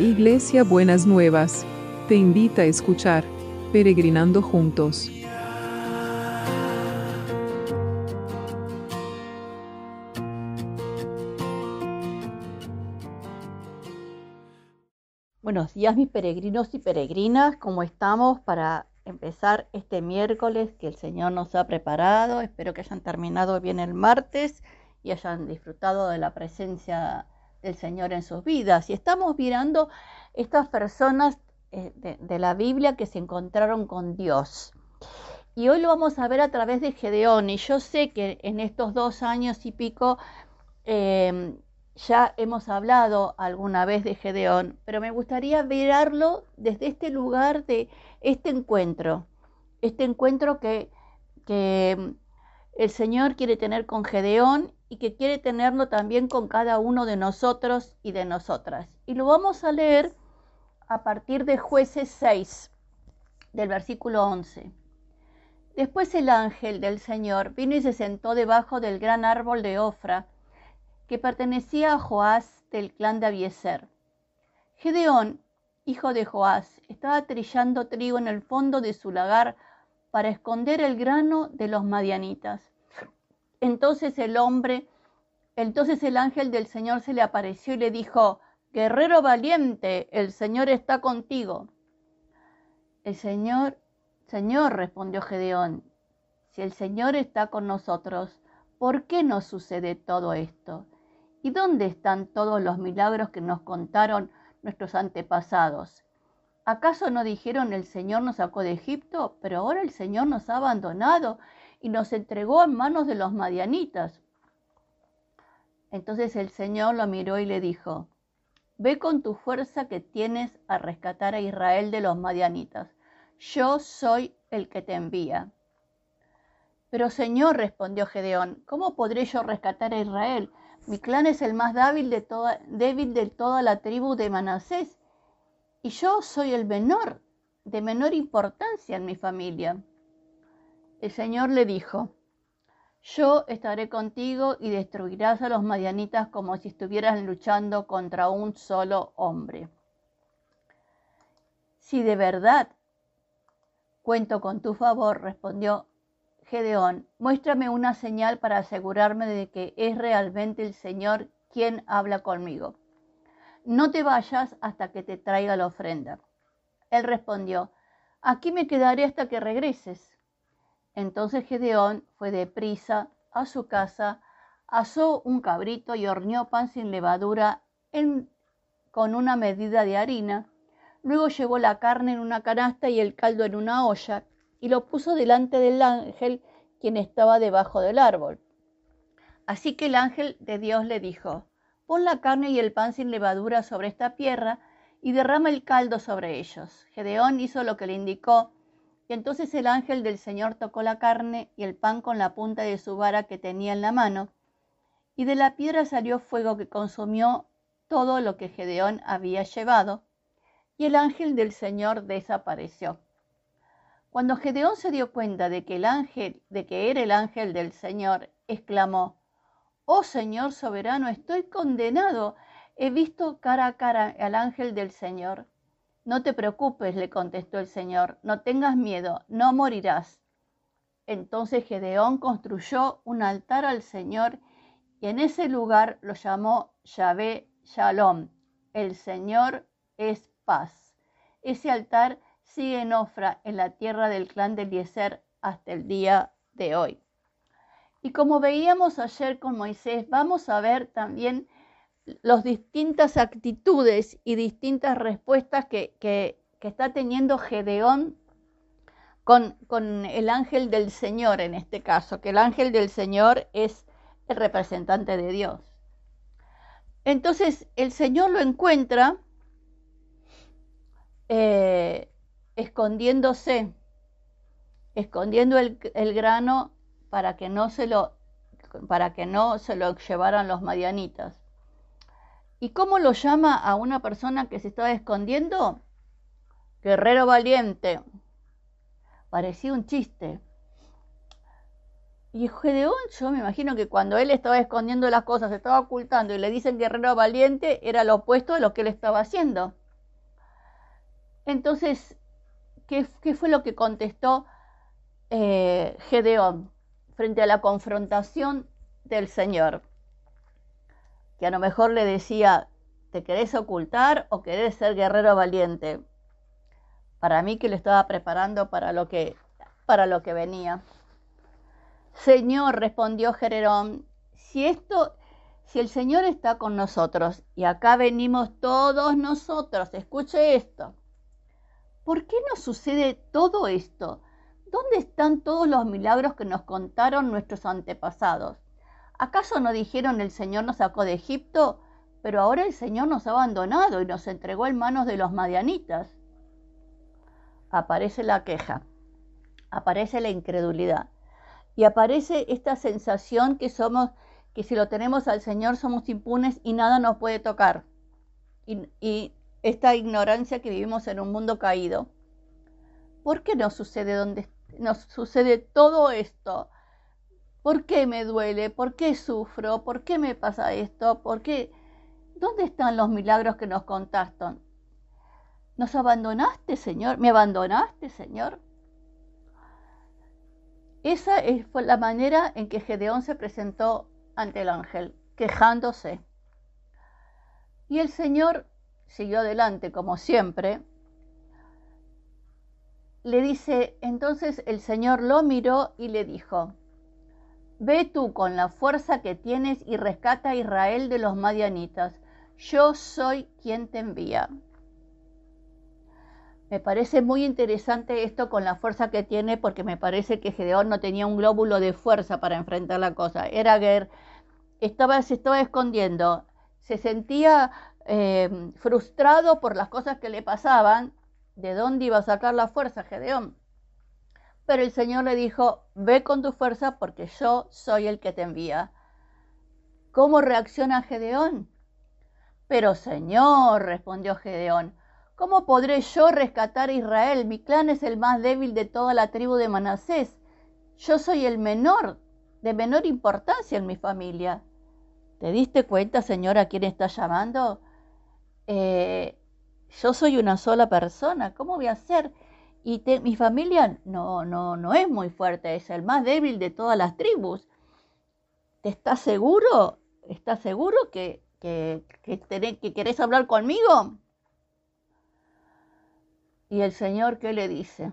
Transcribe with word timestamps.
Iglesia 0.00 0.64
Buenas 0.64 1.06
Nuevas, 1.06 1.66
te 2.08 2.14
invita 2.14 2.62
a 2.62 2.64
escuchar 2.64 3.22
Peregrinando 3.70 4.40
Juntos. 4.40 5.10
Buenos 15.42 15.74
días 15.74 15.94
mis 15.96 16.08
peregrinos 16.08 16.72
y 16.72 16.78
peregrinas, 16.78 17.56
¿cómo 17.56 17.82
estamos 17.82 18.40
para 18.40 18.86
empezar 19.04 19.68
este 19.74 20.00
miércoles 20.00 20.72
que 20.78 20.86
el 20.86 20.94
Señor 20.94 21.32
nos 21.32 21.54
ha 21.54 21.66
preparado? 21.66 22.40
Espero 22.40 22.72
que 22.72 22.80
hayan 22.80 23.02
terminado 23.02 23.60
bien 23.60 23.78
el 23.78 23.92
martes 23.92 24.62
y 25.02 25.10
hayan 25.10 25.46
disfrutado 25.46 26.08
de 26.08 26.16
la 26.16 26.32
presencia 26.32 27.26
del 27.62 27.74
Señor 27.74 28.12
en 28.12 28.22
sus 28.22 28.44
vidas. 28.44 28.90
Y 28.90 28.92
estamos 28.92 29.36
mirando 29.38 29.88
estas 30.34 30.68
personas 30.68 31.38
eh, 31.72 31.92
de, 31.94 32.38
la 32.38 32.54
Biblia 32.54 32.96
que 32.96 33.06
se 33.06 33.18
encontraron 33.18 33.86
con 33.86 34.16
Dios. 34.16 34.72
Y 35.54 35.68
hoy 35.68 35.80
lo 35.80 35.88
vamos 35.88 36.18
a 36.18 36.28
ver 36.28 36.40
a 36.40 36.50
través 36.50 36.80
de 36.80 36.92
Gedeón. 36.92 37.50
Y 37.50 37.56
yo 37.56 37.80
sé 37.80 38.12
que 38.12 38.38
en 38.42 38.60
estos 38.60 38.94
dos 38.94 39.22
años 39.22 39.64
y 39.66 39.72
pico 39.72 40.18
em, 40.84 41.58
ya 41.94 42.34
hemos 42.36 42.68
hablado 42.68 43.34
alguna 43.38 43.84
vez 43.84 44.04
de 44.04 44.14
Gedeón, 44.14 44.78
pero 44.84 45.00
me 45.00 45.10
gustaría 45.10 45.62
verlo 45.62 46.44
desde 46.56 46.88
este 46.88 47.10
lugar 47.10 47.66
de 47.66 47.88
este 48.20 48.50
encuentro. 48.50 49.26
Este 49.82 50.04
encuentro 50.04 50.60
que, 50.60 50.90
que 51.46 52.14
el 52.76 52.90
Señor 52.90 53.36
quiere 53.36 53.56
tener 53.56 53.86
con 53.86 54.04
Gedeón 54.04 54.72
y 54.90 54.98
que 54.98 55.14
quiere 55.14 55.38
tenerlo 55.38 55.88
también 55.88 56.28
con 56.28 56.48
cada 56.48 56.80
uno 56.80 57.06
de 57.06 57.16
nosotros 57.16 57.96
y 58.02 58.10
de 58.10 58.24
nosotras. 58.24 58.88
Y 59.06 59.14
lo 59.14 59.24
vamos 59.24 59.62
a 59.62 59.70
leer 59.70 60.14
a 60.88 61.04
partir 61.04 61.44
de 61.44 61.56
jueces 61.56 62.10
6, 62.10 62.72
del 63.52 63.68
versículo 63.68 64.24
11. 64.26 64.74
Después 65.76 66.12
el 66.16 66.28
ángel 66.28 66.80
del 66.80 66.98
Señor 66.98 67.54
vino 67.54 67.76
y 67.76 67.82
se 67.82 67.92
sentó 67.92 68.34
debajo 68.34 68.80
del 68.80 68.98
gran 68.98 69.24
árbol 69.24 69.62
de 69.62 69.78
Ofra, 69.78 70.26
que 71.06 71.18
pertenecía 71.18 71.94
a 71.94 71.98
Joás 72.00 72.64
del 72.72 72.92
clan 72.92 73.20
de 73.20 73.26
Abieser. 73.26 73.88
Gedeón, 74.74 75.40
hijo 75.84 76.12
de 76.12 76.24
Joás, 76.24 76.80
estaba 76.88 77.22
trillando 77.22 77.86
trigo 77.86 78.18
en 78.18 78.26
el 78.26 78.42
fondo 78.42 78.80
de 78.80 78.92
su 78.92 79.12
lagar 79.12 79.54
para 80.10 80.30
esconder 80.30 80.80
el 80.80 80.96
grano 80.96 81.48
de 81.48 81.68
los 81.68 81.84
madianitas. 81.84 82.69
Entonces 83.60 84.18
el 84.18 84.36
hombre, 84.38 84.88
entonces 85.54 86.02
el 86.02 86.16
ángel 86.16 86.50
del 86.50 86.66
Señor 86.66 87.02
se 87.02 87.12
le 87.12 87.20
apareció 87.20 87.74
y 87.74 87.76
le 87.76 87.90
dijo, 87.90 88.40
Guerrero 88.72 89.20
valiente, 89.20 90.08
el 90.12 90.32
Señor 90.32 90.68
está 90.68 91.00
contigo. 91.00 91.68
El 93.04 93.16
Señor, 93.16 93.76
Señor, 94.26 94.76
respondió 94.76 95.20
Gedeón, 95.20 95.82
si 96.50 96.62
el 96.62 96.72
Señor 96.72 97.16
está 97.16 97.48
con 97.48 97.66
nosotros, 97.66 98.40
¿por 98.78 99.04
qué 99.04 99.22
nos 99.22 99.44
sucede 99.44 99.94
todo 99.94 100.32
esto? 100.32 100.86
¿Y 101.42 101.50
dónde 101.50 101.86
están 101.86 102.26
todos 102.26 102.62
los 102.62 102.78
milagros 102.78 103.30
que 103.30 103.40
nos 103.40 103.60
contaron 103.60 104.30
nuestros 104.62 104.94
antepasados? 104.94 106.04
¿Acaso 106.64 107.10
no 107.10 107.24
dijeron 107.24 107.72
el 107.72 107.84
Señor 107.84 108.22
nos 108.22 108.36
sacó 108.36 108.60
de 108.60 108.72
Egipto, 108.72 109.36
pero 109.40 109.58
ahora 109.58 109.82
el 109.82 109.90
Señor 109.90 110.26
nos 110.26 110.48
ha 110.48 110.56
abandonado 110.56 111.38
y 111.80 111.88
nos 111.88 112.12
entregó 112.12 112.62
en 112.64 112.74
manos 112.74 113.06
de 113.06 113.14
los 113.14 113.32
madianitas. 113.32 114.20
Entonces 115.90 116.36
el 116.36 116.50
Señor 116.50 116.94
lo 116.94 117.06
miró 117.06 117.38
y 117.38 117.46
le 117.46 117.60
dijo, 117.60 118.08
Ve 118.82 118.98
con 118.98 119.22
tu 119.22 119.34
fuerza 119.34 119.88
que 119.88 120.00
tienes 120.00 120.58
a 120.66 120.78
rescatar 120.78 121.34
a 121.34 121.40
Israel 121.40 121.90
de 121.90 122.00
los 122.00 122.16
madianitas. 122.16 122.88
Yo 123.38 123.78
soy 123.78 124.34
el 124.50 124.68
que 124.68 124.80
te 124.80 124.94
envía. 124.94 125.50
Pero 126.88 127.10
Señor, 127.10 127.56
respondió 127.56 128.06
Gedeón, 128.06 128.62
¿cómo 128.66 128.94
podré 128.94 129.24
yo 129.24 129.42
rescatar 129.42 129.92
a 129.92 130.00
Israel? 130.00 130.50
Mi 130.86 130.98
clan 130.98 131.26
es 131.26 131.42
el 131.42 131.54
más 131.54 131.74
débil 131.74 132.08
de 132.08 132.20
toda, 132.22 132.58
débil 132.66 133.12
de 133.12 133.26
toda 133.26 133.62
la 133.62 133.80
tribu 133.80 134.16
de 134.16 134.30
Manasés, 134.30 134.98
y 135.82 135.90
yo 135.90 136.22
soy 136.22 136.52
el 136.52 136.64
menor, 136.64 137.20
de 137.64 137.82
menor 137.82 138.14
importancia 138.14 138.96
en 138.96 139.04
mi 139.04 139.14
familia. 139.14 139.76
El 141.00 141.12
Señor 141.12 141.48
le 141.48 141.64
dijo, 141.64 142.10
yo 143.02 143.46
estaré 143.48 143.88
contigo 143.88 144.58
y 144.60 144.68
destruirás 144.68 145.40
a 145.40 145.48
los 145.48 145.62
madianitas 145.62 146.28
como 146.28 146.58
si 146.58 146.68
estuvieras 146.68 147.22
luchando 147.22 147.86
contra 147.86 148.28
un 148.28 148.54
solo 148.54 149.14
hombre. 149.16 149.70
Si 151.78 152.02
de 152.02 152.16
verdad 152.16 152.68
cuento 154.02 154.42
con 154.42 154.60
tu 154.60 154.74
favor, 154.74 155.22
respondió 155.22 155.86
Gedeón, 156.44 157.08
muéstrame 157.18 157.70
una 157.70 157.94
señal 157.94 158.38
para 158.38 158.58
asegurarme 158.58 159.26
de 159.26 159.48
que 159.48 159.72
es 159.78 159.96
realmente 159.96 160.66
el 160.66 160.74
Señor 160.74 161.28
quien 161.48 161.82
habla 161.86 162.18
conmigo. 162.18 162.74
No 163.64 163.90
te 163.90 164.02
vayas 164.02 164.54
hasta 164.60 164.92
que 164.92 165.02
te 165.02 165.16
traiga 165.16 165.56
la 165.56 165.66
ofrenda. 165.66 166.18
Él 166.90 167.04
respondió, 167.04 167.70
aquí 168.20 168.52
me 168.52 168.66
quedaré 168.66 169.04
hasta 169.04 169.28
que 169.28 169.40
regreses. 169.40 170.19
Entonces 171.00 171.46
Gedeón 171.46 172.04
fue 172.16 172.30
deprisa 172.30 173.08
a 173.32 173.46
su 173.46 173.68
casa, 173.68 174.20
asó 174.66 175.22
un 175.22 175.40
cabrito 175.40 175.94
y 175.94 176.06
horneó 176.06 176.50
pan 176.50 176.68
sin 176.68 176.90
levadura 176.90 177.62
con 178.90 179.14
una 179.14 179.34
medida 179.36 179.86
de 179.86 179.96
harina. 179.96 180.46
Luego 181.02 181.28
llevó 181.28 181.56
la 181.56 181.78
carne 181.78 182.12
en 182.12 182.20
una 182.20 182.42
canasta 182.42 182.90
y 182.90 183.00
el 183.00 183.14
caldo 183.14 183.44
en 183.44 183.56
una 183.56 183.86
olla 183.86 184.24
y 184.60 184.68
lo 184.68 184.88
puso 184.88 185.14
delante 185.14 185.58
del 185.58 185.80
ángel 185.80 186.42
quien 186.78 186.98
estaba 186.98 187.38
debajo 187.38 187.80
del 187.80 187.98
árbol. 187.98 188.38
Así 189.46 189.76
que 189.76 189.86
el 189.86 189.94
ángel 189.94 190.36
de 190.38 190.58
Dios 190.58 190.84
le 190.84 191.00
dijo, 191.00 191.46
pon 191.86 192.04
la 192.04 192.20
carne 192.20 192.50
y 192.50 192.58
el 192.58 192.74
pan 192.74 192.92
sin 192.92 193.10
levadura 193.10 193.62
sobre 193.62 193.88
esta 193.88 194.16
tierra 194.16 194.58
y 195.00 195.12
derrama 195.12 195.48
el 195.48 195.64
caldo 195.64 195.98
sobre 195.98 196.38
ellos. 196.38 196.84
Gedeón 196.92 197.40
hizo 197.40 197.64
lo 197.64 197.78
que 197.78 197.86
le 197.86 197.94
indicó 197.94 198.52
y 199.10 199.12
entonces 199.12 199.52
el 199.54 199.66
ángel 199.66 200.04
del 200.04 200.18
Señor 200.18 200.54
tocó 200.54 200.82
la 200.82 201.00
carne 201.00 201.50
y 201.56 201.64
el 201.64 201.74
pan 201.74 202.00
con 202.00 202.16
la 202.16 202.32
punta 202.32 202.62
de 202.62 202.78
su 202.78 202.96
vara 202.96 203.24
que 203.24 203.38
tenía 203.38 203.72
en 203.72 203.80
la 203.80 203.90
mano, 203.90 204.28
y 205.16 205.24
de 205.24 205.34
la 205.34 205.56
piedra 205.56 205.84
salió 205.84 206.20
fuego 206.20 206.56
que 206.56 206.68
consumió 206.68 207.46
todo 207.88 208.20
lo 208.20 208.36
que 208.36 208.50
Gedeón 208.50 209.02
había 209.04 209.42
llevado, 209.42 210.04
y 210.78 210.84
el 210.84 210.94
ángel 210.94 211.34
del 211.34 211.50
Señor 211.50 212.04
desapareció. 212.04 213.00
Cuando 214.10 214.36
Gedeón 214.36 214.76
se 214.76 214.92
dio 214.92 215.10
cuenta 215.10 215.48
de 215.48 215.64
que 215.64 215.74
el 215.74 215.86
ángel, 215.86 216.40
de 216.48 216.66
que 216.66 216.88
era 216.92 217.00
el 217.00 217.10
ángel 217.10 217.52
del 217.52 217.72
Señor, 217.72 218.30
exclamó: 218.46 219.16
Oh 219.86 220.04
Señor 220.04 220.52
soberano, 220.52 221.08
estoy 221.08 221.42
condenado. 221.42 222.36
He 222.76 222.90
visto 222.90 223.40
cara 223.40 223.66
a 223.66 223.72
cara 223.72 224.14
al 224.20 224.36
ángel 224.36 224.72
del 224.72 224.92
Señor. 224.92 225.46
No 226.10 226.24
te 226.24 226.32
preocupes, 226.32 226.96
le 226.96 227.08
contestó 227.08 227.60
el 227.60 227.68
Señor, 227.68 228.18
no 228.24 228.40
tengas 228.40 228.74
miedo, 228.74 229.24
no 229.28 229.52
morirás. 229.52 230.20
Entonces 231.06 231.64
Gedeón 231.64 232.18
construyó 232.18 233.00
un 233.04 233.22
altar 233.22 233.64
al 233.64 233.80
Señor 233.80 234.40
y 235.00 235.06
en 235.06 235.20
ese 235.20 235.48
lugar 235.48 235.98
lo 236.00 236.14
llamó 236.14 236.72
Yahvé 236.82 237.48
Shalom. 237.62 238.28
El 238.72 238.96
Señor 238.96 239.68
es 239.98 240.32
paz. 240.44 240.96
Ese 241.42 241.70
altar 241.70 242.18
sigue 242.42 242.80
en 242.80 242.92
Ofra, 242.92 243.40
en 243.44 243.56
la 243.56 243.76
tierra 243.76 244.08
del 244.08 244.26
clan 244.26 244.56
de 244.56 244.62
Eliezer, 244.62 245.22
hasta 245.42 245.70
el 245.70 245.86
día 245.86 246.32
de 246.54 246.74
hoy. 246.74 247.00
Y 248.02 248.10
como 248.10 248.40
veíamos 248.40 248.98
ayer 248.98 249.38
con 249.38 249.56
Moisés, 249.56 250.08
vamos 250.08 250.48
a 250.48 250.60
ver 250.60 250.88
también 250.88 251.46
las 252.22 252.44
distintas 252.44 253.16
actitudes 253.16 254.18
y 254.24 254.34
distintas 254.34 254.96
respuestas 254.98 255.66
que, 255.66 256.38
está 256.60 256.92
teniendo 256.92 257.38
Gedeón 257.38 258.16
con, 259.24 259.56
el 260.04 260.28
ángel 260.28 260.70
del 260.70 260.90
Señor 260.90 261.40
en 261.40 261.54
este 261.54 261.82
caso, 261.82 262.20
que 262.20 262.30
el 262.30 262.38
ángel 262.38 262.72
del 262.72 262.90
Señor 262.90 263.48
es 263.52 263.86
el 264.28 264.36
representante 264.36 265.16
de 265.16 265.32
Dios. 265.32 265.60
Entonces 267.04 267.66
el 267.76 267.92
Señor 267.92 268.30
lo 268.30 268.40
encuentra 268.40 269.16
eh, 271.28 272.10
escondiéndose, 272.56 273.72
escondiendo 274.94 275.58
el, 275.58 275.78
el, 275.94 276.12
grano 276.12 276.72
para 277.08 277.36
que 277.36 277.48
no 277.48 277.70
se 277.70 277.86
lo 277.86 278.12
para 278.86 279.14
que 279.14 279.26
no 279.26 279.58
se 279.58 279.76
lo 279.76 279.96
llevaran 279.96 280.46
los 280.46 280.62
madianitas. 280.62 281.40
¿Y 282.60 282.70
cómo 282.70 282.98
lo 282.98 283.12
llama 283.12 283.56
a 283.56 283.74
una 283.74 284.00
persona 284.00 284.50
que 284.50 284.60
se 284.60 284.68
estaba 284.68 284.92
escondiendo? 284.92 285.80
Guerrero 286.82 287.24
valiente. 287.24 288.02
Parecía 289.30 289.72
un 289.72 289.86
chiste. 289.86 290.40
Y 292.32 292.48
Gedeón, 292.48 292.94
yo 293.18 293.30
me 293.30 293.38
imagino 293.38 293.74
que 293.74 293.88
cuando 293.88 294.18
él 294.18 294.30
estaba 294.30 294.58
escondiendo 294.58 295.08
las 295.08 295.24
cosas, 295.24 295.50
estaba 295.52 295.80
ocultando 295.80 296.34
y 296.34 296.38
le 296.38 296.50
dicen 296.50 296.78
guerrero 296.78 297.14
valiente, 297.14 297.88
era 297.88 298.04
lo 298.04 298.16
opuesto 298.16 298.52
a 298.52 298.60
lo 298.60 298.74
que 298.74 298.82
él 298.82 298.88
estaba 298.88 299.20
haciendo. 299.20 299.72
Entonces, 301.46 302.16
¿qué, 302.86 303.04
fue 303.34 303.48
lo 303.48 303.62
que 303.62 303.74
contestó 303.74 304.44
eh, 305.30 305.96
Gedeón 306.10 306.70
frente 307.14 307.40
a 307.40 307.46
la 307.46 307.62
confrontación 307.62 308.68
del 309.04 309.28
Señor? 309.28 309.82
Que 311.40 311.46
a 311.46 311.50
lo 311.50 311.58
mejor 311.58 311.90
le 311.90 312.04
decía, 312.04 312.68
¿te 313.12 313.24
querés 313.24 313.54
ocultar 313.54 314.26
o 314.28 314.42
querés 314.42 314.74
ser 314.74 314.94
guerrero 314.94 315.34
valiente? 315.34 316.04
Para 317.18 317.40
mí 317.40 317.56
que 317.56 317.70
le 317.70 317.76
estaba 317.76 318.06
preparando 318.06 318.68
para 318.68 318.92
lo 318.92 319.08
que, 319.08 319.36
para 319.86 320.04
lo 320.04 320.22
que 320.22 320.34
venía. 320.34 320.82
Señor, 322.12 322.78
respondió 322.78 323.32
Gedeón, 323.32 324.04
si 324.34 324.66
esto, 324.66 325.14
si 325.64 325.80
el 325.80 325.88
Señor 325.88 326.24
está 326.24 326.58
con 326.58 326.76
nosotros 326.76 327.42
y 327.56 327.64
acá 327.64 327.96
venimos 327.96 328.50
todos 328.60 329.16
nosotros, 329.16 329.88
escuche 329.94 330.56
esto. 330.56 330.92
¿Por 332.04 332.26
qué 332.26 332.36
nos 332.50 332.60
sucede 332.62 333.14
todo 333.32 333.66
esto? 333.66 334.20
¿Dónde 334.70 334.98
están 334.98 335.40
todos 335.40 335.66
los 335.66 335.86
milagros 335.86 336.34
que 336.34 336.44
nos 336.44 336.62
contaron 336.62 337.30
nuestros 337.30 337.64
antepasados? 337.64 338.58
¿Acaso 339.20 339.60
no 339.60 339.70
dijeron 339.72 340.22
el 340.22 340.30
Señor 340.30 340.64
nos 340.64 340.76
sacó 340.76 341.04
de 341.04 341.12
Egipto, 341.12 341.78
pero 342.22 342.40
ahora 342.40 342.64
el 342.64 342.72
Señor 342.72 343.06
nos 343.06 343.26
ha 343.26 343.32
abandonado 343.32 344.00
y 344.00 344.06
nos 344.06 344.26
entregó 344.26 344.66
en 344.66 344.78
manos 344.78 345.04
de 345.04 345.18
los 345.18 345.30
madianitas? 345.30 346.08
Aparece 347.70 348.22
la 348.22 348.44
queja, 348.44 348.80
aparece 349.70 350.22
la 350.22 350.30
incredulidad 350.30 351.10
y 351.76 351.84
aparece 351.84 352.46
esta 352.48 352.76
sensación 352.76 353.58
que 353.58 353.68
somos, 353.68 354.08
que 354.54 354.62
si 354.62 354.74
lo 354.74 354.88
tenemos 354.88 355.28
al 355.28 355.42
Señor 355.42 355.76
somos 355.76 356.08
impunes 356.08 356.58
y 356.62 356.72
nada 356.72 356.98
nos 356.98 357.18
puede 357.18 357.40
tocar. 357.40 357.84
Y, 358.64 359.34
esta 359.62 359.94
ignorancia 359.94 360.62
que 360.62 360.70
vivimos 360.70 361.06
en 361.08 361.20
un 361.20 361.30
mundo 361.30 361.58
caído. 361.58 362.08
¿Por 363.22 363.42
qué 363.42 363.52
sucede 363.68 364.14
donde 364.14 364.48
nos 364.78 365.00
sucede 365.00 365.58
todo 365.58 366.10
esto? 366.10 366.70
¿Por 367.62 367.84
qué 367.84 368.06
me 368.06 368.24
duele? 368.24 368.70
¿Por 368.70 368.94
qué 368.94 369.14
sufro? 369.14 369.84
¿Por 369.84 370.02
qué 370.02 370.18
me 370.18 370.34
pasa 370.34 370.72
esto? 370.72 371.22
¿Por 371.22 371.42
qué? 371.42 371.72
¿Dónde 372.36 372.64
están 372.64 372.96
los 372.96 373.08
milagros 373.08 373.56
que 373.56 373.66
nos 373.66 373.82
contaste? 373.82 374.56
¿Nos 375.76 375.94
abandonaste, 375.94 376.76
Señor? 376.76 377.18
¿Me 377.18 377.30
abandonaste, 377.30 378.08
Señor? 378.08 378.60
Esa 381.02 381.42
fue 381.72 381.82
la 381.82 381.96
manera 381.96 382.52
en 382.54 382.68
que 382.68 382.80
Gedeón 382.80 383.22
se 383.22 383.34
presentó 383.34 384.08
ante 384.36 384.62
el 384.62 384.68
ángel, 384.68 385.14
quejándose. 385.36 386.20
Y 387.88 387.98
el 387.98 388.08
Señor 388.08 388.66
siguió 389.06 389.40
adelante 389.40 389.92
como 389.92 390.16
siempre, 390.16 390.82
le 393.22 393.42
dice, 393.42 393.98
entonces 394.00 394.62
el 394.66 394.80
Señor 394.80 395.20
lo 395.22 395.42
miró 395.42 395.94
y 395.98 396.08
le 396.08 396.24
dijo, 396.24 396.74
Ve 397.80 398.04
tú 398.04 398.32
con 398.32 398.54
la 398.54 398.68
fuerza 398.68 399.20
que 399.22 399.34
tienes 399.34 399.82
y 399.86 399.96
rescata 399.96 400.50
a 400.50 400.54
Israel 400.54 401.08
de 401.08 401.18
los 401.18 401.34
madianitas. 401.34 402.14
Yo 402.56 402.94
soy 402.94 403.48
quien 403.60 403.88
te 403.88 403.98
envía. 403.98 404.48
Me 406.70 406.78
parece 406.78 407.20
muy 407.20 407.44
interesante 407.44 408.22
esto 408.22 408.48
con 408.48 408.62
la 408.62 408.76
fuerza 408.76 409.10
que 409.10 409.24
tiene 409.24 409.56
porque 409.56 409.82
me 409.82 409.96
parece 409.96 410.38
que 410.38 410.52
Gedeón 410.52 410.88
no 410.88 411.00
tenía 411.00 411.26
un 411.26 411.36
glóbulo 411.36 411.80
de 411.80 411.92
fuerza 411.92 412.38
para 412.38 412.56
enfrentar 412.56 413.00
la 413.00 413.14
cosa. 413.14 413.46
Era 413.48 413.80
que 413.80 414.08
estaba, 414.80 415.20
se 415.22 415.34
estaba 415.34 415.60
escondiendo, 415.60 416.44
se 416.78 416.96
sentía 416.96 417.72
Em, 418.12 418.72
frustrado 418.72 419.60
por 419.60 419.76
las 419.76 419.88
cosas 419.88 420.18
que 420.18 420.30
le 420.30 420.42
pasaban, 420.42 421.12
¿de 421.54 421.74
dónde 421.74 422.06
iba 422.06 422.16
a 422.18 422.22
sacar 422.22 422.54
la 422.54 422.66
fuerza 422.66 423.04
Gedeón? 423.04 423.56
Pero 424.70 424.84
el 424.84 424.92
Señor 424.92 425.24
le 425.24 425.34
dijo, 425.34 425.82
ve 425.96 426.22
con 426.22 426.42
tu 426.42 426.52
fuerza 426.52 426.96
porque 426.96 427.26
yo 427.40 427.66
soy 427.70 428.06
el 428.06 428.20
que 428.20 428.32
te 428.32 428.42
envía. 428.42 428.92
¿Cómo 430.12 430.40
reacciona 430.40 431.02
Gedeón? 431.02 431.68
Pero 432.68 432.94
Señor, 432.94 433.82
respondió 433.82 434.36
Gedeón, 434.36 434.94
¿cómo 435.34 435.66
podré 435.66 436.00
yo 436.02 436.30
rescatar 436.30 436.88
a 436.88 436.92
Israel? 436.92 437.46
Mi 437.46 437.58
clan 437.58 437.90
es 437.90 438.04
el 438.04 438.16
más 438.16 438.42
débil 438.42 438.72
de 438.72 438.84
toda 438.84 439.12
la 439.12 439.32
tribu 439.32 439.56
de 439.56 439.68
Manasés. 439.68 440.38
Yo 440.98 441.18
soy 441.18 441.46
el 441.46 441.58
menor, 441.58 442.20
de 442.62 442.72
menor 442.72 443.06
importancia 443.06 443.76
en 443.76 443.86
mi 443.86 443.96
familia. 443.96 444.62
¿Te 445.40 445.50
diste 445.50 445.84
cuenta, 445.84 446.22
Señor, 446.22 446.58
a 446.58 446.66
quién 446.66 446.84
está 446.84 447.08
llamando? 447.08 447.80
Eh, 448.68 449.36
yo 450.00 450.14
soy 450.14 450.36
una 450.36 450.56
sola 450.56 450.88
persona, 450.88 451.54
¿cómo 451.54 451.74
voy 451.74 451.88
a 451.88 451.92
hacer? 451.98 452.32
Y 452.82 453.02
mi 453.22 453.36
familia 453.36 453.98
no, 454.04 454.44
no, 454.44 454.76
no 454.76 454.94
es 454.94 455.08
muy 455.08 455.28
fuerte, 455.28 455.74
es 455.76 455.90
el 455.90 456.02
más 456.02 456.24
débil 456.24 456.58
de 456.58 456.70
todas 456.70 456.96
las 456.96 457.16
tribus. 457.16 457.68
¿Te 458.80 458.88
estás 458.88 459.20
seguro? 459.20 459.98
¿Estás 460.22 460.60
seguro 460.60 460.96
que, 461.12 461.42
que, 461.60 462.02
que 462.22 462.92
querés 462.94 463.20
hablar 463.20 463.46
conmigo? 463.46 464.16
Y 466.70 466.80
el 466.80 466.92
Señor, 466.92 467.38
¿qué 467.38 467.52
le 467.52 467.68
dice? 467.68 468.12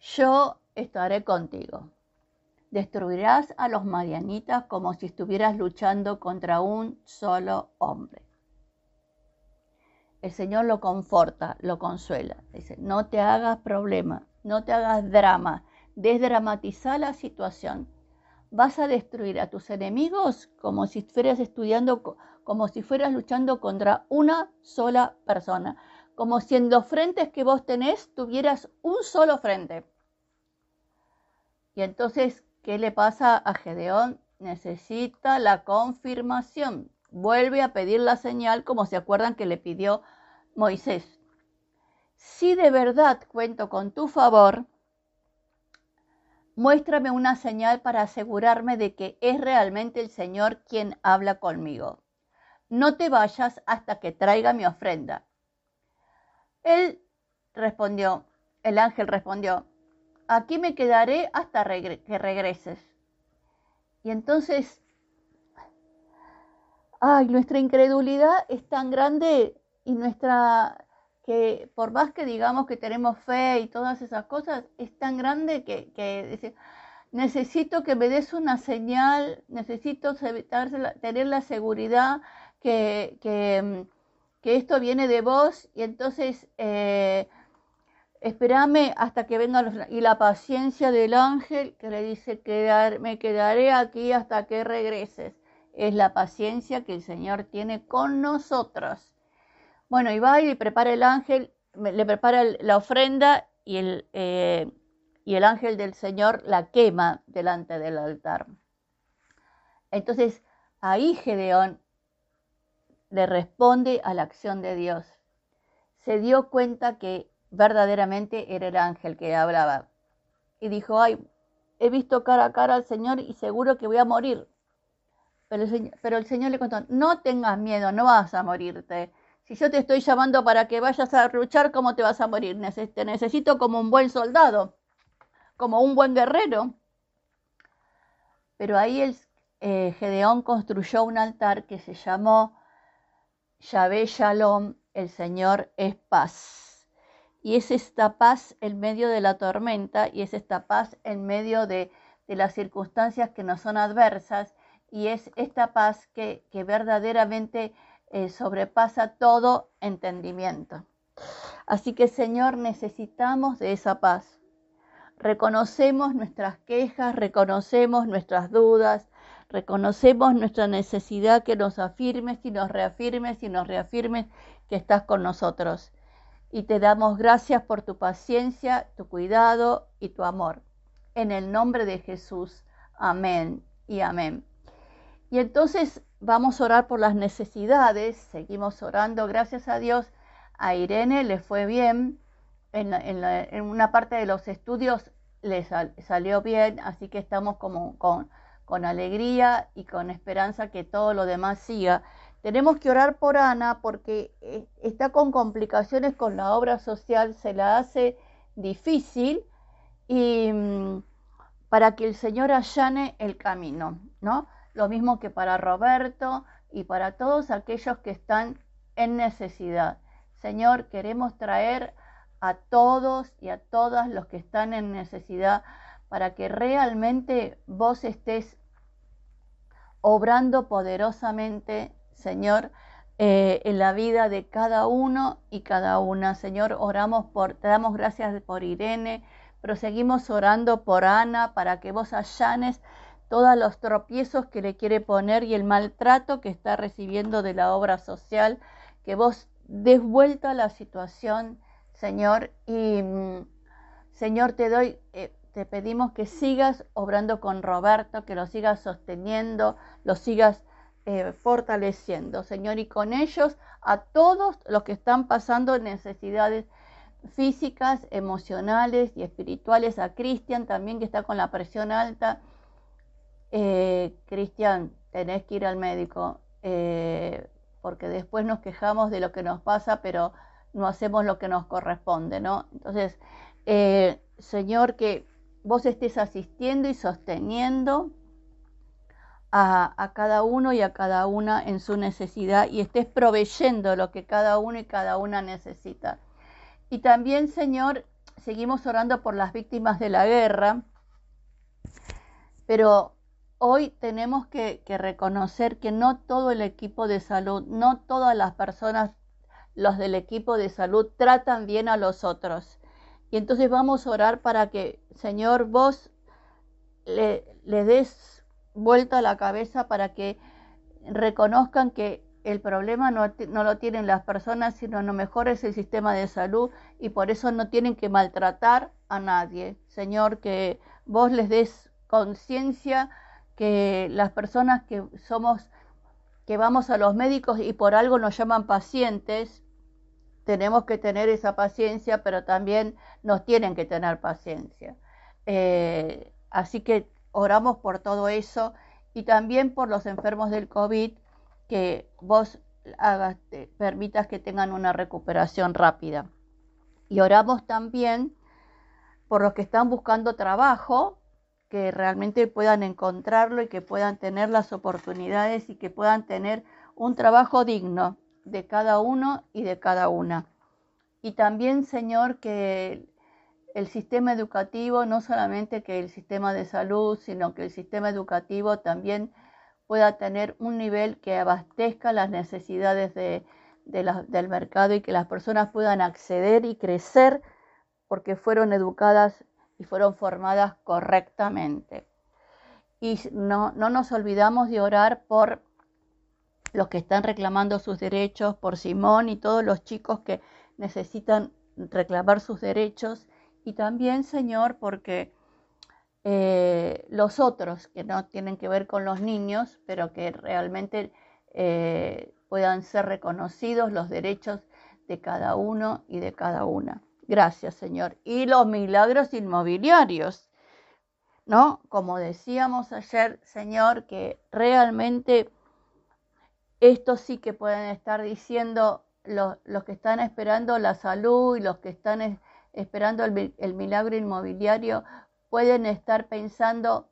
Yo 0.00 0.58
estaré 0.74 1.22
contigo. 1.22 1.90
Destruirás 2.70 3.52
a 3.58 3.68
los 3.68 3.84
madianitas 3.84 4.64
como 4.64 4.94
si 4.94 5.06
estuvieras 5.06 5.56
luchando 5.56 6.18
contra 6.18 6.60
un 6.60 6.98
solo 7.04 7.68
hombre 7.78 8.23
el 10.24 10.32
Señor 10.32 10.64
lo 10.64 10.80
conforta, 10.80 11.58
lo 11.60 11.78
consuela. 11.78 12.38
Dice, 12.54 12.76
no 12.78 13.08
te 13.08 13.20
hagas 13.20 13.58
problema, 13.58 14.26
no 14.42 14.64
te 14.64 14.72
hagas 14.72 15.10
drama, 15.10 15.64
desdramatiza 15.96 16.96
la 16.96 17.12
situación. 17.12 17.86
Vas 18.50 18.78
a 18.78 18.86
destruir 18.86 19.38
a 19.38 19.50
tus 19.50 19.68
enemigos 19.68 20.48
como 20.62 20.86
si 20.86 21.02
fueras 21.02 21.40
estudiando, 21.40 22.16
como 22.42 22.68
si 22.68 22.80
fueras 22.80 23.12
luchando 23.12 23.60
contra 23.60 24.06
una 24.08 24.50
sola 24.62 25.14
persona, 25.26 25.76
como 26.14 26.40
si 26.40 26.56
en 26.56 26.70
los 26.70 26.86
frentes 26.86 27.28
que 27.28 27.44
vos 27.44 27.66
tenés 27.66 28.14
tuvieras 28.14 28.70
un 28.80 29.02
solo 29.02 29.36
frente. 29.36 29.84
Y 31.74 31.82
entonces, 31.82 32.44
¿qué 32.62 32.78
le 32.78 32.92
pasa 32.92 33.36
a 33.36 33.52
Gedeón? 33.52 34.18
Necesita 34.38 35.38
la 35.38 35.64
confirmación. 35.64 36.90
Vuelve 37.10 37.60
a 37.60 37.74
pedir 37.74 38.00
la 38.00 38.16
señal 38.16 38.64
como 38.64 38.86
se 38.86 38.96
acuerdan 38.96 39.34
que 39.34 39.44
le 39.44 39.58
pidió 39.58 40.02
Moisés, 40.56 41.20
si 42.14 42.54
de 42.54 42.70
verdad 42.70 43.20
cuento 43.26 43.68
con 43.68 43.90
tu 43.90 44.06
favor, 44.06 44.66
muéstrame 46.54 47.10
una 47.10 47.34
señal 47.34 47.80
para 47.80 48.02
asegurarme 48.02 48.76
de 48.76 48.94
que 48.94 49.18
es 49.20 49.40
realmente 49.40 50.00
el 50.00 50.10
Señor 50.10 50.62
quien 50.68 50.96
habla 51.02 51.40
conmigo. 51.40 52.04
No 52.68 52.96
te 52.96 53.08
vayas 53.08 53.62
hasta 53.66 53.98
que 53.98 54.12
traiga 54.12 54.52
mi 54.52 54.64
ofrenda. 54.64 55.24
Él 56.62 57.02
respondió, 57.52 58.24
el 58.62 58.78
ángel 58.78 59.08
respondió, 59.08 59.66
aquí 60.28 60.58
me 60.58 60.76
quedaré 60.76 61.30
hasta 61.32 61.64
que 61.64 62.18
regreses. 62.18 62.78
Y 64.04 64.10
entonces, 64.10 64.82
ay, 67.00 67.26
nuestra 67.26 67.58
incredulidad 67.58 68.46
es 68.48 68.68
tan 68.68 68.90
grande 68.90 69.60
y 69.84 69.94
nuestra, 69.94 70.86
que 71.24 71.70
por 71.74 71.92
más 71.92 72.12
que 72.12 72.24
digamos 72.24 72.66
que 72.66 72.76
tenemos 72.76 73.18
fe 73.18 73.60
y 73.60 73.68
todas 73.68 74.02
esas 74.02 74.26
cosas, 74.26 74.64
es 74.78 74.96
tan 74.98 75.16
grande 75.16 75.64
que, 75.64 75.92
que 75.92 76.54
necesito 77.12 77.82
que 77.84 77.94
me 77.94 78.08
des 78.08 78.32
una 78.32 78.58
señal, 78.58 79.44
necesito 79.48 80.14
tener 80.14 81.26
la 81.26 81.40
seguridad 81.42 82.22
que, 82.60 83.18
que, 83.20 83.86
que, 84.42 84.56
esto 84.56 84.80
viene 84.80 85.06
de 85.08 85.20
vos 85.20 85.68
y 85.74 85.82
entonces 85.82 86.48
eh, 86.58 87.28
espérame 88.20 88.94
hasta 88.96 89.26
que 89.26 89.38
venga 89.38 89.86
y 89.90 90.00
la 90.00 90.18
paciencia 90.18 90.90
del 90.90 91.14
ángel 91.14 91.76
que 91.76 91.90
le 91.90 92.02
dice 92.02 92.40
quedar, 92.40 92.98
me 93.00 93.18
quedaré 93.18 93.70
aquí 93.72 94.12
hasta 94.12 94.46
que 94.46 94.64
regreses. 94.64 95.34
Es 95.74 95.94
la 95.94 96.14
paciencia 96.14 96.84
que 96.84 96.94
el 96.94 97.02
Señor 97.02 97.44
tiene 97.44 97.84
con 97.86 98.20
nosotros. 98.22 99.13
Bueno, 99.94 100.10
y 100.10 100.18
va 100.18 100.40
y 100.40 100.56
prepara 100.56 100.92
el 100.92 101.04
ángel, 101.04 101.52
le 101.74 102.04
prepara 102.04 102.42
la 102.42 102.76
ofrenda 102.78 103.46
y 103.64 103.76
el, 103.76 104.08
eh, 104.12 104.68
y 105.24 105.36
el 105.36 105.44
ángel 105.44 105.76
del 105.76 105.94
Señor 105.94 106.42
la 106.44 106.72
quema 106.72 107.22
delante 107.28 107.78
del 107.78 107.98
altar. 107.98 108.48
Entonces, 109.92 110.42
ahí 110.80 111.14
Gedeón 111.14 111.78
le 113.10 113.26
responde 113.26 114.00
a 114.02 114.14
la 114.14 114.22
acción 114.22 114.62
de 114.62 114.74
Dios. 114.74 115.06
Se 116.00 116.18
dio 116.18 116.50
cuenta 116.50 116.98
que 116.98 117.30
verdaderamente 117.52 118.56
era 118.56 118.66
el 118.66 118.76
ángel 118.76 119.16
que 119.16 119.36
hablaba. 119.36 119.90
Y 120.58 120.70
dijo, 120.70 121.00
ay, 121.00 121.24
he 121.78 121.88
visto 121.88 122.24
cara 122.24 122.46
a 122.46 122.52
cara 122.52 122.74
al 122.74 122.82
Señor 122.82 123.20
y 123.20 123.32
seguro 123.34 123.78
que 123.78 123.86
voy 123.86 123.98
a 123.98 124.04
morir. 124.04 124.48
Pero 125.46 125.62
el, 125.62 125.94
pero 126.02 126.16
el 126.16 126.26
Señor 126.26 126.50
le 126.50 126.58
contó, 126.58 126.84
no 126.88 127.20
tengas 127.20 127.56
miedo, 127.58 127.92
no 127.92 128.02
vas 128.02 128.34
a 128.34 128.42
morirte 128.42 129.12
Si 129.44 129.54
yo 129.56 129.70
te 129.70 129.78
estoy 129.78 130.00
llamando 130.00 130.42
para 130.42 130.68
que 130.68 130.80
vayas 130.80 131.12
a 131.12 131.28
luchar, 131.28 131.70
¿cómo 131.70 131.94
te 131.94 132.02
vas 132.02 132.20
a 132.20 132.26
morir? 132.26 132.58
Te 132.94 133.04
necesito 133.04 133.58
como 133.58 133.78
un 133.78 133.90
buen 133.90 134.08
soldado, 134.08 134.78
como 135.56 135.80
un 135.80 135.94
buen 135.94 136.14
guerrero. 136.14 136.74
Pero 138.56 138.78
ahí 138.78 139.02
el, 139.02 139.16
eh, 139.60 139.94
Gedeón 139.98 140.42
construyó 140.42 141.04
un 141.04 141.18
altar 141.18 141.66
que 141.66 141.78
se 141.78 141.94
llamó 141.94 142.58
Yahvé 143.60 144.06
Shalom, 144.06 144.74
el 144.92 145.08
Señor 145.08 145.72
es 145.76 145.94
paz. 145.94 146.86
Y 147.42 147.56
es 147.56 147.70
esta 147.70 148.18
paz 148.18 148.56
en 148.60 148.80
medio 148.80 149.08
de 149.08 149.20
la 149.20 149.38
tormenta 149.38 150.08
y 150.12 150.22
es 150.22 150.34
esta 150.34 150.66
paz 150.66 150.98
en 151.04 151.26
medio 151.26 151.66
de, 151.66 151.90
las 152.26 152.54
circunstancias 152.54 153.30
que 153.30 153.42
nos 153.42 153.60
son 153.60 153.76
adversas 153.76 154.54
y 154.90 155.08
es 155.08 155.30
esta 155.36 155.74
paz 155.74 156.06
que, 156.14 156.46
que 156.50 156.64
verdaderamente 156.64 157.74
eh, 158.14 158.28
sobrepasa 158.28 159.16
todo 159.16 159.72
entendimiento. 159.80 160.84
Así 161.66 161.94
que 161.94 162.06
Señor, 162.06 162.56
necesitamos 162.56 163.58
de 163.58 163.72
esa 163.72 163.98
paz. 163.98 164.38
Reconocemos 165.18 166.14
nuestras 166.14 166.58
quejas, 166.58 167.16
reconocemos 167.16 168.06
nuestras 168.06 168.52
dudas, 168.52 169.08
reconocemos 169.48 170.32
nuestra 170.32 170.68
necesidad 170.68 171.42
que 171.42 171.56
nos 171.56 171.80
afirmes 171.80 172.38
y 172.44 172.52
nos 172.52 172.70
reafirmes 172.70 173.42
y 173.42 173.48
nos 173.48 173.66
reafirmes 173.66 174.26
que 174.68 174.76
estás 174.76 175.02
con 175.02 175.24
nosotros. 175.24 175.90
Y 176.52 176.62
te 176.62 176.78
damos 176.78 177.18
gracias 177.18 177.64
por 177.64 177.82
tu 177.82 177.98
paciencia, 177.98 178.90
tu 178.96 179.08
cuidado 179.08 179.88
y 179.98 180.10
tu 180.10 180.22
amor. 180.22 180.62
En 181.16 181.32
el 181.32 181.50
nombre 181.50 181.84
de 181.84 181.98
Jesús. 181.98 182.62
Amén 182.94 183.64
y 183.88 184.02
amén. 184.02 184.44
Y 185.30 185.40
entonces 185.40 186.00
vamos 186.24 186.60
a 186.60 186.64
orar 186.64 186.86
por 186.86 187.00
las 187.00 187.14
necesidades, 187.14 188.16
seguimos 188.16 188.82
orando, 188.82 189.26
gracias 189.26 189.68
a 189.68 189.78
Dios, 189.78 190.10
a 190.56 190.74
Irene 190.74 191.22
le 191.22 191.38
fue 191.38 191.66
bien, 191.66 192.18
en, 192.72 193.62
una 193.62 193.92
parte 193.92 194.16
de 194.16 194.26
los 194.26 194.48
estudios 194.48 195.10
le 195.42 195.64
salió 196.02 196.40
bien, 196.42 196.80
así 196.80 197.08
que 197.08 197.18
estamos 197.18 197.58
con, 197.58 197.96
con 198.64 198.84
alegría 198.84 199.68
y 199.74 199.84
con 199.84 200.10
esperanza 200.10 200.70
que 200.70 200.82
todo 200.82 201.12
lo 201.12 201.26
demás 201.26 201.58
siga. 201.58 202.02
Tenemos 202.40 202.78
que 202.78 202.90
orar 202.90 203.18
por 203.18 203.36
Ana 203.36 203.80
porque 203.82 204.34
eh, 204.40 204.66
está 204.82 205.10
con 205.10 205.30
complicaciones 205.30 206.16
con 206.16 206.36
la 206.36 206.54
obra 206.54 206.78
social, 206.78 207.34
se 207.34 207.52
la 207.52 207.78
hace 207.78 208.18
difícil 208.56 209.44
y 210.08 210.50
mm, 210.52 211.02
para 211.68 211.94
que 211.94 212.06
el 212.08 212.14
Señor 212.14 212.50
allane 212.50 213.14
el 213.18 213.36
camino, 213.36 213.98
¿no? 214.20 214.48
Lo 214.74 214.88
mismo 214.88 215.18
que 215.18 215.30
para 215.30 215.56
Roberto 215.56 216.44
y 216.70 216.84
para 216.84 217.12
todos 217.12 217.50
aquellos 217.50 217.98
que 217.98 218.10
están 218.10 218.58
en 218.96 219.16
necesidad. 219.16 219.98
Señor, 220.34 220.86
queremos 220.88 221.38
traer 221.38 221.94
a 222.40 222.54
todos 222.54 223.32
y 223.40 223.48
a 223.48 223.58
todas 223.58 224.08
los 224.08 224.26
que 224.26 224.36
están 224.36 224.74
en 224.74 224.92
necesidad 224.92 225.62
para 226.08 226.34
que 226.34 226.48
realmente 226.48 227.58
vos 227.66 228.04
estés 228.04 228.58
obrando 230.00 230.68
poderosamente, 230.68 231.94
Señor, 232.12 232.70
eh, 233.16 233.62
en 233.64 233.78
la 233.78 233.92
vida 233.92 234.28
de 234.28 234.48
cada 234.48 234.86
uno 234.86 235.38
y 235.50 235.62
cada 235.62 235.98
una. 236.00 236.34
Señor, 236.34 236.76
oramos 236.78 237.26
por, 237.26 237.54
te 237.54 237.68
damos 237.68 237.94
gracias 237.94 238.42
por 238.42 238.64
Irene, 238.64 239.24
pero 239.60 239.76
seguimos 239.76 240.28
orando 240.28 240.84
por 240.84 241.04
Ana 241.04 241.54
para 241.54 241.80
que 241.80 241.92
vos 241.92 242.12
allanes 242.12 242.82
todos 243.34 243.56
los 243.56 243.78
tropiezos 243.80 244.46
que 244.46 244.62
le 244.62 244.76
quiere 244.76 245.00
poner 245.00 245.42
y 245.42 245.56
el 245.56 245.64
maltrato 245.64 246.40
que 246.40 246.50
está 246.50 246.76
recibiendo 246.76 247.42
de 247.42 247.52
la 247.52 247.74
obra 247.74 247.98
social, 247.98 248.60
que 249.04 249.16
vos 249.16 249.48
des 249.64 250.00
vuelta 250.00 250.52
a 250.52 250.54
la 250.54 250.68
situación, 250.68 251.58
Señor, 251.94 252.52
y 252.64 253.02
mm, 253.02 253.44
Señor, 254.12 254.52
te 254.52 254.68
doy, 254.68 255.00
eh, 255.14 255.34
te 255.52 255.66
pedimos 255.66 256.12
que 256.12 256.26
sigas 256.26 256.84
obrando 256.92 257.40
con 257.40 257.64
Roberto, 257.64 258.24
que 258.24 258.36
lo 258.36 258.46
sigas 258.46 258.78
sosteniendo, 258.78 259.74
lo 260.04 260.14
sigas 260.14 260.62
eh, 261.04 261.32
fortaleciendo, 261.32 262.44
Señor, 262.44 262.78
y 262.78 262.86
con 262.86 263.12
ellos 263.12 263.56
a 263.80 264.02
todos 264.02 264.60
los 264.68 264.84
que 264.84 264.92
están 264.92 265.26
pasando 265.26 265.76
necesidades 265.80 266.66
físicas, 267.34 268.06
emocionales 268.12 269.10
y 269.16 269.24
espirituales, 269.24 269.98
a 269.98 270.14
Cristian 270.14 270.66
también 270.66 271.00
que 271.00 271.04
está 271.04 271.24
con 271.24 271.36
la 271.36 271.50
presión 271.50 271.90
alta, 271.90 272.40
eh, 273.56 274.18
Cristian, 274.26 274.92
tenés 275.12 275.44
que 275.44 275.54
ir 275.54 275.64
al 275.64 275.76
médico, 275.76 276.40
eh, 276.62 277.48
porque 277.82 278.08
después 278.08 278.44
nos 278.44 278.58
quejamos 278.58 279.12
de 279.12 279.20
lo 279.20 279.30
que 279.30 279.44
nos 279.44 279.60
pasa, 279.60 280.02
pero 280.02 280.32
no 280.72 280.88
hacemos 280.88 281.24
lo 281.24 281.38
que 281.38 281.46
nos 281.46 281.66
corresponde, 281.66 282.40
¿no? 282.40 282.66
Entonces, 282.72 283.16
eh, 283.64 284.20
Señor, 284.40 284.96
que 284.96 285.28
vos 285.62 285.86
estés 285.86 286.18
asistiendo 286.18 286.88
y 286.88 286.94
sosteniendo 286.94 288.10
a, 289.52 289.94
a, 290.02 290.12
cada 290.14 290.42
uno 290.42 290.72
y 290.72 290.82
a 290.82 290.92
cada 290.92 291.28
una 291.28 291.62
en 291.62 291.78
su 291.78 291.96
necesidad 291.96 292.68
y 292.68 292.80
estés 292.80 293.06
proveyendo 293.06 293.94
lo 293.94 294.10
que 294.10 294.26
cada 294.26 294.58
uno 294.58 294.80
y 294.80 294.84
cada 294.84 295.16
una 295.16 295.42
necesita. 295.42 296.18
Y 296.90 296.98
también, 296.98 297.46
Señor, 297.46 298.04
seguimos 298.42 298.84
orando 298.84 299.22
por 299.22 299.36
las 299.36 299.52
víctimas 299.52 300.00
de 300.00 300.08
la 300.08 300.26
guerra, 300.26 300.82
pero 302.66 303.14
hoy 303.58 303.90
tenemos 304.00 304.46
que, 304.46 304.82
reconocer 304.86 305.78
que 305.78 305.92
no 305.92 306.18
todo 306.18 306.50
el 306.50 306.60
equipo 306.60 307.08
de 307.08 307.20
salud, 307.20 307.62
no 307.66 308.00
todas 308.00 308.36
las 308.36 308.54
personas, 308.54 309.12
los 309.74 309.98
del 309.98 310.14
equipo 310.14 310.56
de 310.56 310.68
salud, 310.68 311.08
tratan 311.16 311.66
bien 311.66 311.88
a 311.88 311.96
los 311.96 312.24
otros. 312.24 312.78
Y 313.30 313.36
entonces 313.36 313.68
vamos 313.68 314.06
a 314.06 314.10
orar 314.10 314.40
para 314.40 314.70
que, 314.70 315.00
Señor, 315.14 315.64
vos 315.66 316.10
le, 317.04 317.44
des 317.64 318.44
vuelta 318.74 319.18
a 319.18 319.22
la 319.22 319.36
cabeza 319.36 319.88
para 319.88 320.14
que 320.14 320.38
reconozcan 321.06 321.90
que 321.90 322.24
el 322.44 322.60
problema 322.60 323.10
no, 323.10 323.32
no, 323.48 323.64
lo 323.64 323.78
tienen 323.78 324.06
las 324.06 324.22
personas, 324.22 324.74
sino 324.74 325.02
lo 325.02 325.12
mejor 325.14 325.48
es 325.48 325.64
el 325.64 325.74
sistema 325.74 326.12
de 326.12 326.28
salud 326.28 326.70
y 326.98 327.08
por 327.08 327.30
eso 327.30 327.50
no 327.50 327.68
tienen 327.68 327.96
que 327.96 328.10
maltratar 328.10 328.92
a 329.08 329.18
nadie. 329.18 329.78
Señor, 329.86 330.38
que 330.40 330.78
vos 331.06 331.32
les 331.32 331.48
des 331.48 331.90
conciencia 332.06 333.10
que 333.56 334.08
las 334.10 334.32
personas 334.32 334.82
que 334.84 335.02
somos, 335.26 335.70
que 336.46 336.56
vamos 336.56 336.90
a 336.90 336.98
los 336.98 337.14
médicos 337.14 337.60
y 337.60 337.72
por 337.72 337.94
algo 337.94 338.18
nos 338.18 338.36
llaman 338.36 338.66
pacientes, 338.66 339.62
tenemos 340.44 340.84
que 340.84 340.98
tener 340.98 341.28
esa 341.28 341.56
paciencia, 341.56 342.22
pero 342.22 342.44
también 342.44 342.96
nos 343.22 343.44
tienen 343.44 343.74
que 343.74 343.84
tener 343.84 344.20
paciencia. 344.20 344.96
Eh, 345.46 346.32
así 346.50 346.80
que 346.80 347.10
oramos 347.32 347.78
por 347.78 347.98
todo 347.98 348.28
eso 348.28 348.74
y 349.14 349.22
también 349.22 349.74
por 349.74 349.88
los 349.88 350.06
enfermos 350.06 350.50
del 350.50 350.68
COVID, 350.68 351.16
que 351.68 352.10
vos 352.20 352.58
hagas, 352.98 353.36
permitas 353.78 354.26
que 354.26 354.38
tengan 354.38 354.72
una 354.72 354.92
recuperación 354.92 355.74
rápida. 355.74 356.26
Y 357.08 357.20
oramos 357.20 357.66
también 357.66 358.34
por 359.28 359.42
los 359.42 359.54
que 359.54 359.62
están 359.62 359.88
buscando 359.88 360.36
trabajo, 360.36 361.18
que 361.74 361.90
realmente 361.90 362.46
puedan 362.46 362.84
encontrarlo 362.84 363.60
y 363.60 363.66
que 363.66 363.82
puedan 363.82 364.16
tener 364.16 364.48
las 364.48 364.72
oportunidades 364.72 365.68
y 365.68 365.74
que 365.74 365.90
puedan 365.90 366.24
tener 366.24 366.62
un 366.94 367.16
trabajo 367.16 367.64
digno 367.64 368.16
de 368.44 368.64
cada 368.68 369.00
uno 369.00 369.42
y 369.52 369.64
de 369.64 369.80
cada 369.80 370.08
una. 370.08 370.46
Y 371.20 371.32
también, 371.32 371.84
Señor, 371.84 372.38
que 372.38 373.08
el 373.74 373.88
sistema 373.88 374.32
educativo, 374.32 375.04
no 375.04 375.20
solamente 375.20 375.82
que 375.82 375.98
el 375.98 376.10
sistema 376.10 376.54
de 376.54 376.64
salud, 376.64 377.18
sino 377.18 377.54
que 377.54 377.64
el 377.64 377.70
sistema 377.72 378.08
educativo 378.08 378.78
también 378.78 379.32
pueda 379.88 380.16
tener 380.16 380.54
un 380.60 380.78
nivel 380.78 381.18
que 381.18 381.38
abastezca 381.38 382.12
las 382.12 382.30
necesidades 382.30 383.14
de, 383.14 383.44
del 383.84 384.48
mercado 384.48 384.94
y 384.94 385.00
que 385.00 385.10
las 385.10 385.26
personas 385.26 385.70
puedan 385.72 386.00
acceder 386.02 386.66
y 386.66 386.76
crecer 386.76 387.42
porque 388.06 388.36
fueron 388.36 388.72
educadas 388.72 389.44
y 389.78 389.84
fueron 389.84 390.14
formadas 390.14 390.74
correctamente. 390.84 392.06
Y 393.00 393.18
no, 393.32 393.72
no 393.72 393.90
nos 393.90 394.12
olvidamos 394.12 394.68
de 394.70 394.80
orar 394.80 395.24
por 395.26 395.62
los 396.72 396.88
que 396.88 396.98
están 396.98 397.22
reclamando 397.22 397.78
sus 397.78 397.98
derechos, 397.98 398.56
por 398.56 398.76
Simón 398.76 399.28
y 399.28 399.36
todos 399.36 399.64
los 399.64 399.84
chicos 399.84 400.20
que 400.20 400.40
necesitan 400.76 401.52
reclamar 401.76 402.40
sus 402.40 402.60
derechos. 402.60 403.26
Y 403.64 403.74
también, 403.74 404.24
Señor, 404.24 404.78
porque 404.78 405.32
eh, 406.24 407.06
los 407.10 407.38
otros 407.38 407.88
que 407.88 408.02
no 408.02 408.26
tienen 408.26 408.56
que 408.56 408.68
ver 408.68 408.86
con 408.86 409.04
los 409.04 409.20
niños, 409.20 409.78
pero 409.86 410.12
que 410.12 410.32
realmente 410.32 411.12
eh, 411.52 412.34
puedan 412.48 412.82
ser 412.82 413.06
reconocidos 413.06 413.92
los 413.92 414.08
derechos 414.08 414.60
de 415.06 415.20
cada 415.20 415.54
uno 415.54 416.04
y 416.08 416.20
de 416.20 416.32
cada 416.32 416.64
una. 416.64 417.02
Gracias, 417.26 417.74
Señor. 417.74 418.16
Y 418.24 418.46
los 418.46 418.66
milagros 418.66 419.32
inmobiliarios, 419.32 420.50
¿no? 421.46 421.80
Como 421.88 422.18
decíamos 422.18 422.92
ayer, 422.92 423.40
Señor, 423.44 424.06
que 424.06 424.38
realmente 424.52 425.50
estos 426.80 427.20
sí 427.20 427.38
que 427.38 427.54
pueden 427.54 427.90
estar 427.90 428.22
diciendo, 428.22 429.04
los, 429.24 429.56
que 429.84 429.92
están 429.92 430.20
esperando 430.20 430.78
la 430.78 430.94
salud 430.94 431.56
y 431.56 431.60
los 431.60 431.78
que 431.78 431.88
están 431.88 432.40
esperando 432.74 433.24
el, 433.24 433.74
milagro 433.74 434.16
inmobiliario 434.16 435.04
pueden 435.48 435.86
estar 435.86 436.26
pensando 436.26 437.08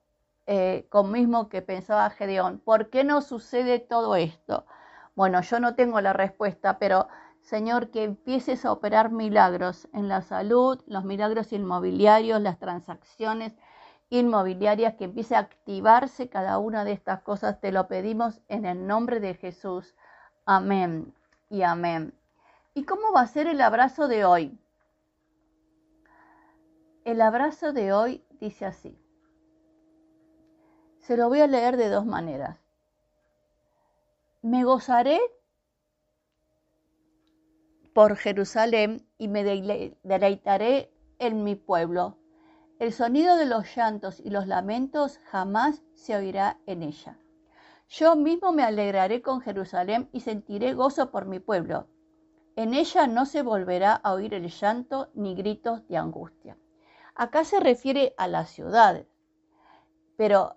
eh, 0.47 0.87
con 0.91 1.11
mismo 1.11 1.49
que 1.49 1.63
pensaba 1.63 2.11
Gedeón. 2.11 2.59
¿Por 2.59 2.91
qué 2.91 3.05
no 3.05 3.23
sucede 3.23 3.79
todo 3.79 4.17
esto? 4.17 4.67
Bueno, 5.15 5.41
yo 5.41 5.59
no 5.61 5.75
tengo 5.75 6.01
la 6.03 6.13
respuesta, 6.13 6.79
pero 6.79 7.09
Señor, 7.43 7.91
que 7.91 8.05
empieces 8.05 8.65
a 8.65 8.73
operar 8.73 9.11
milagros 9.11 9.89
en 9.93 10.09
la 10.09 10.23
salud, 10.23 10.81
los 10.87 11.05
milagros 11.05 11.53
inmobiliarios, 11.53 12.41
las 12.41 12.59
transacciones 12.59 13.55
inmobiliarias, 14.11 14.95
que 14.95 15.05
empiece 15.05 15.35
a 15.35 15.41
activarse 15.41 16.29
cada 16.29 16.59
una 16.59 16.85
de 16.85 16.93
estas 16.93 17.23
cosas. 17.23 17.61
Te 17.61 17.73
lo 17.73 17.89
pedimos 17.89 18.41
en 18.49 18.65
el 18.65 18.87
nombre 18.87 19.21
de 19.21 19.35
Jesús. 19.35 19.95
Amén 20.47 21.13
y 21.51 21.63
amén. 21.63 22.15
¿Y 22.75 22.85
cómo 22.85 23.13
va 23.13 23.23
a 23.23 23.27
ser 23.27 23.49
el 23.49 23.61
abrazo 23.61 24.09
de 24.09 24.25
hoy? 24.25 24.59
El 27.05 27.21
abrazo 27.21 27.73
de 27.73 27.93
hoy 27.93 28.25
dice 28.41 28.65
así. 28.65 28.97
Se 31.01 31.17
lo 31.17 31.29
voy 31.29 31.41
a 31.41 31.49
leer 31.49 31.77
de 31.77 31.89
dos 31.89 32.07
maneras. 32.07 32.59
Me 34.41 34.63
gozaré 34.63 35.21
por 37.93 38.17
Jerusalén 38.17 39.07
y 39.19 39.29
me 39.29 39.45
deleitaré 39.45 40.93
en 41.19 41.45
mi 41.45 41.55
pueblo. 41.55 42.17
El 42.79 42.93
sonido 42.93 43.37
de 43.37 43.47
los 43.47 43.77
llantos 43.77 44.21
y 44.21 44.31
los 44.31 44.47
lamentos 44.47 45.19
jamás 45.31 45.83
se 45.95 46.17
oirá 46.17 46.59
en 46.67 46.83
ella. 46.83 47.19
Yo 47.89 48.17
mismo 48.17 48.53
me 48.53 48.63
alegraré 48.63 49.21
con 49.21 49.41
Jerusalén 49.41 50.09
y 50.13 50.21
sentiré 50.21 50.73
gozo 50.73 51.11
por 51.11 51.27
mi 51.27 51.39
pueblo. 51.39 51.87
En 52.57 52.75
ella 52.75 53.07
no 53.07 53.27
se 53.27 53.43
volverá 53.43 53.95
a 53.95 54.13
oír 54.13 54.35
el 54.35 54.49
llanto 54.49 55.11
ni 55.15 55.35
gritos 55.35 55.87
de 55.89 55.99
angustia. 55.99 56.57
Acá 57.15 57.45
se 57.45 57.61
refiere 57.61 58.15
a 58.17 58.29
la 58.29 58.47
ciudad, 58.47 59.07
pero 60.17 60.57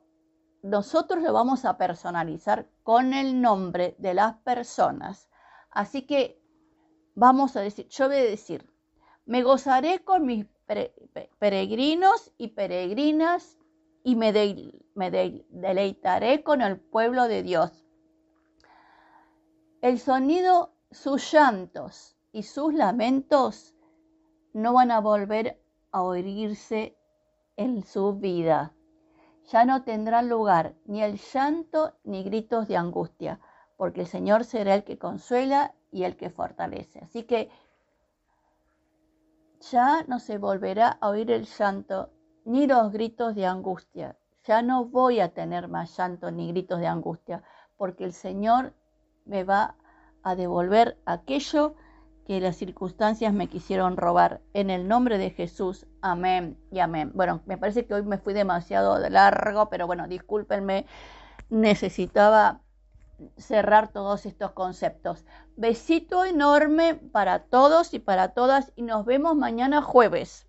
nosotros 0.62 1.22
lo 1.22 1.34
vamos 1.34 1.66
a 1.66 1.78
personalizar 1.78 2.68
con 2.84 3.14
el 3.14 3.42
nombre 3.42 3.96
de 4.00 4.14
las 4.14 4.36
personas. 4.38 5.30
Así 5.70 6.04
que 6.04 6.42
vamos 7.16 7.56
a 7.56 7.62
decir, 7.62 7.88
yo 7.88 8.08
voy 8.08 8.18
a 8.18 8.24
decir, 8.24 8.70
me 9.26 9.42
gozaré 9.42 10.04
con 10.04 10.26
mis 10.26 10.46
peregrinos 11.40 12.32
y 12.38 12.50
peregrinas 12.50 13.58
y 14.04 14.16
me, 14.16 14.32
deleitaré 14.32 16.44
con 16.44 16.62
el 16.62 16.80
pueblo 16.80 17.28
de 17.28 17.42
Dios. 17.42 17.84
El 19.82 20.00
sonido, 20.00 20.74
sus 20.92 21.32
llantos 21.32 22.16
y 22.32 22.44
sus 22.44 22.74
lamentos 22.74 23.76
no 24.54 24.74
van 24.74 24.92
a 24.92 25.00
volver 25.00 25.60
a 25.92 26.04
oírse 26.04 26.96
en 27.58 27.84
su 27.84 28.14
vida. 28.14 28.74
Ya 29.52 29.66
no 29.66 29.84
tendrán 29.84 30.30
lugar 30.30 30.76
ni 30.86 31.02
el 31.02 31.18
llanto 31.18 31.94
ni 32.04 32.24
gritos 32.24 32.68
de 32.68 32.78
angustia, 32.78 33.40
porque 33.78 34.02
el 34.02 34.08
Señor 34.08 34.44
será 34.44 34.76
el 34.76 34.84
que 34.84 34.98
consuela 34.98 35.74
y 35.96 36.04
el 36.04 36.18
que 36.18 36.30
fortalece. 36.30 37.00
Así 37.00 37.24
que 37.24 37.50
ya 39.72 40.04
no 40.10 40.20
se 40.20 40.38
volverá 40.38 40.98
a 41.00 41.08
oír 41.08 41.32
el 41.32 41.46
llanto 41.46 42.10
ni 42.44 42.68
los 42.68 42.92
gritos 42.92 43.34
de 43.34 43.46
angustia. 43.46 44.18
Ya 44.44 44.62
no 44.62 44.84
voy 44.84 45.22
a 45.22 45.34
tener 45.34 45.70
más 45.70 45.96
llanto 45.96 46.32
ni 46.32 46.50
gritos 46.50 46.82
de 46.82 46.88
angustia, 46.88 47.44
porque 47.78 48.04
el 48.04 48.12
Señor 48.12 48.74
me 49.24 49.46
va 49.46 49.76
a 50.22 50.36
devolver 50.36 51.00
aquello 51.06 51.76
que 52.28 52.42
las 52.42 52.58
circunstancias 52.58 53.34
me 53.34 53.48
quisieron 53.48 53.96
robar. 53.96 54.42
En 54.54 54.70
el 54.70 54.90
nombre 54.90 55.18
de 55.18 55.30
Jesús, 55.30 55.88
amén 56.02 56.60
y 56.72 56.80
amén. 56.80 57.14
Bueno, 57.16 57.42
me 57.46 57.58
parece 57.58 57.86
que 57.86 57.94
hoy 57.94 58.04
me 58.04 58.18
fui 58.18 58.34
demasiado 58.34 59.00
de 59.00 59.10
largo, 59.10 59.70
pero 59.70 59.88
bueno, 59.88 60.10
discúlpenme, 60.10 60.88
necesitaba 61.50 62.65
cerrar 63.38 63.92
todos 63.92 64.26
estos 64.26 64.52
conceptos. 64.52 65.26
Besito 65.56 66.26
enorme 66.26 66.96
para 66.96 67.46
todos 67.46 67.94
y 67.94 68.00
para 68.00 68.30
todas 68.30 68.72
y 68.76 68.84
nos 68.84 69.06
vemos 69.06 69.36
mañana 69.36 69.82
jueves. 69.82 70.45